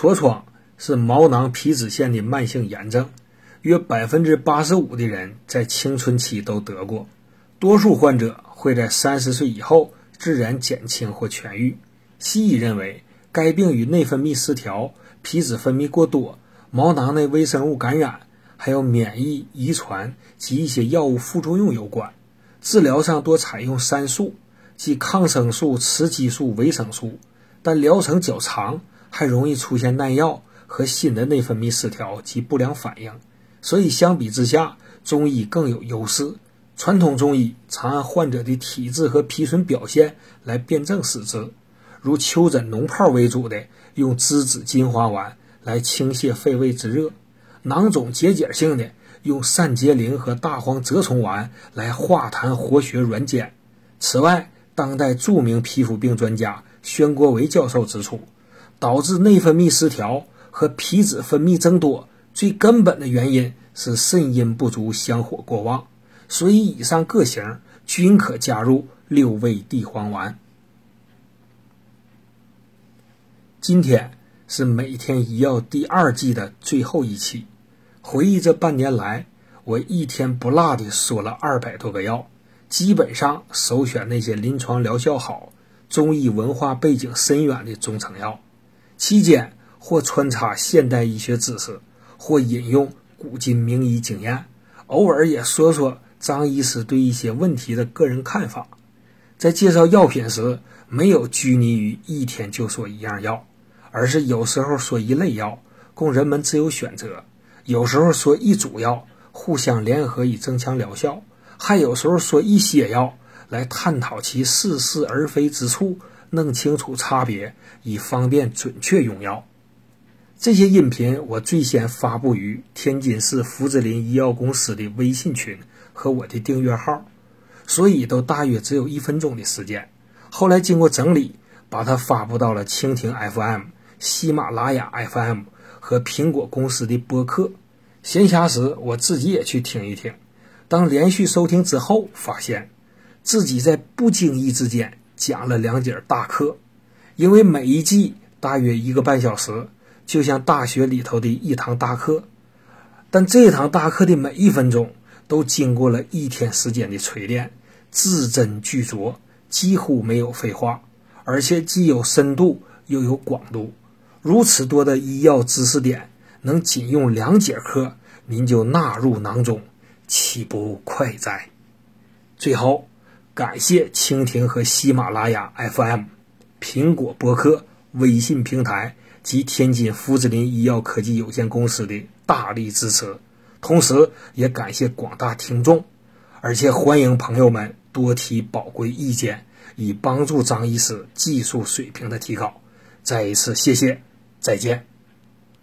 [0.00, 0.46] 痤疮
[0.78, 3.10] 是毛囊皮脂腺的慢性炎症，
[3.60, 7.06] 约百分之八十五的人在青春期都得过，
[7.58, 11.76] 多数患者会在三十岁以后自然减轻或痊愈。
[12.18, 16.38] 西医认为，该病与内分泌失调、皮脂分泌过多、
[16.70, 18.20] 毛囊内微生物感染，
[18.56, 22.14] 还有免疫、遗传及一些药物副作用有关。
[22.62, 24.34] 治疗上多采用三素，
[24.78, 27.18] 即抗生素、雌激素、维生素，
[27.62, 28.80] 但疗程较长，
[29.10, 33.12] 还容易出现耐药和新的内分泌失调及不良反应。
[33.60, 36.34] 所以相比之下，中医更有优势。
[36.76, 41.50] 传统中医常按患者的体质和皮损表现来辨证施治。
[42.00, 47.10] 如丘疹脓疱为主的，用栀子金花丸来清泻肺胃之热；
[47.62, 53.52] 囊肿结节性的，用散结灵和大黄蛰虫丸来化痰活血软坚。
[53.98, 58.22] 此外，当代著名皮肤病专家宣国维教授指出，
[58.80, 65.86] 导致内分泌失调和皮脂分泌增多，最根本的原因是肾阴不足、香火过旺。
[66.28, 70.38] 所以，以上各型均可加入六味地黄丸。
[73.60, 74.12] 今天
[74.48, 77.46] 是每天医药第二季的最后一期。
[78.00, 79.26] 回忆这半年来，
[79.64, 82.28] 我一天不落的说了二百多个药，
[82.68, 85.52] 基本上首选那些临床疗效好、
[85.88, 88.40] 中医文化背景深远的中成药。
[89.00, 91.80] 期间或穿插现代医学知识，
[92.18, 94.44] 或引用古今名医经验，
[94.88, 98.68] 偶尔也说说张医师对一些问题的个人看法。
[99.38, 103.46] 在介绍药品时，没有拘泥于一天就说一样药。
[103.90, 105.60] 而是有时候说一类药
[105.94, 107.24] 供人们自由选择，
[107.64, 111.22] 有时候说一组药互相联合以增强疗效，
[111.58, 113.16] 还有时候说一些药
[113.48, 115.98] 来探讨其似是而非之处，
[116.30, 119.46] 弄清楚差别，以方便准确用药。
[120.38, 125.58] 这些音频我最先发布于天津市福之林医药公司的微信群
[125.92, 127.04] 和我的订阅号，
[127.66, 129.90] 所以都大约只有一分钟的时间。
[130.30, 131.34] 后来经过整理，
[131.68, 133.62] 把它发布到了蜻蜓 FM。
[133.98, 135.42] 喜马拉雅 FM
[135.78, 137.52] 和苹果公司的播客，
[138.02, 140.14] 闲暇时我自己也去听一听。
[140.68, 142.70] 当连续收听之后，发现
[143.22, 146.56] 自己在不经意之间讲了两节大课。
[147.16, 149.68] 因为每一季大约一个半小时，
[150.06, 152.24] 就像大学里头的一堂大课。
[153.10, 154.94] 但这堂大课的每一分钟
[155.28, 157.50] 都经过了一天时间的锤炼，
[157.90, 159.16] 字斟句酌，
[159.50, 160.80] 几乎没有废话，
[161.24, 163.74] 而且既有深度又有广度。
[164.22, 166.08] 如此多的医药知识点，
[166.40, 169.60] 能仅用两节课，您就纳入囊中，
[170.06, 171.50] 岂不快哉？
[172.38, 172.88] 最后，
[173.40, 176.02] 感谢蜻蜓和喜马拉雅 FM、
[176.60, 183.16] 苹果播客、微信平台及天津福祉林医药科技有限公司的大力支持，
[183.62, 185.86] 同时也感谢广大听众，
[186.42, 192.60] 而且欢迎朋友们多提宝贵意见，以帮助张医师技术水平的提高。
[193.02, 194.02] 再一次谢谢。
[194.38, 194.89] 再见。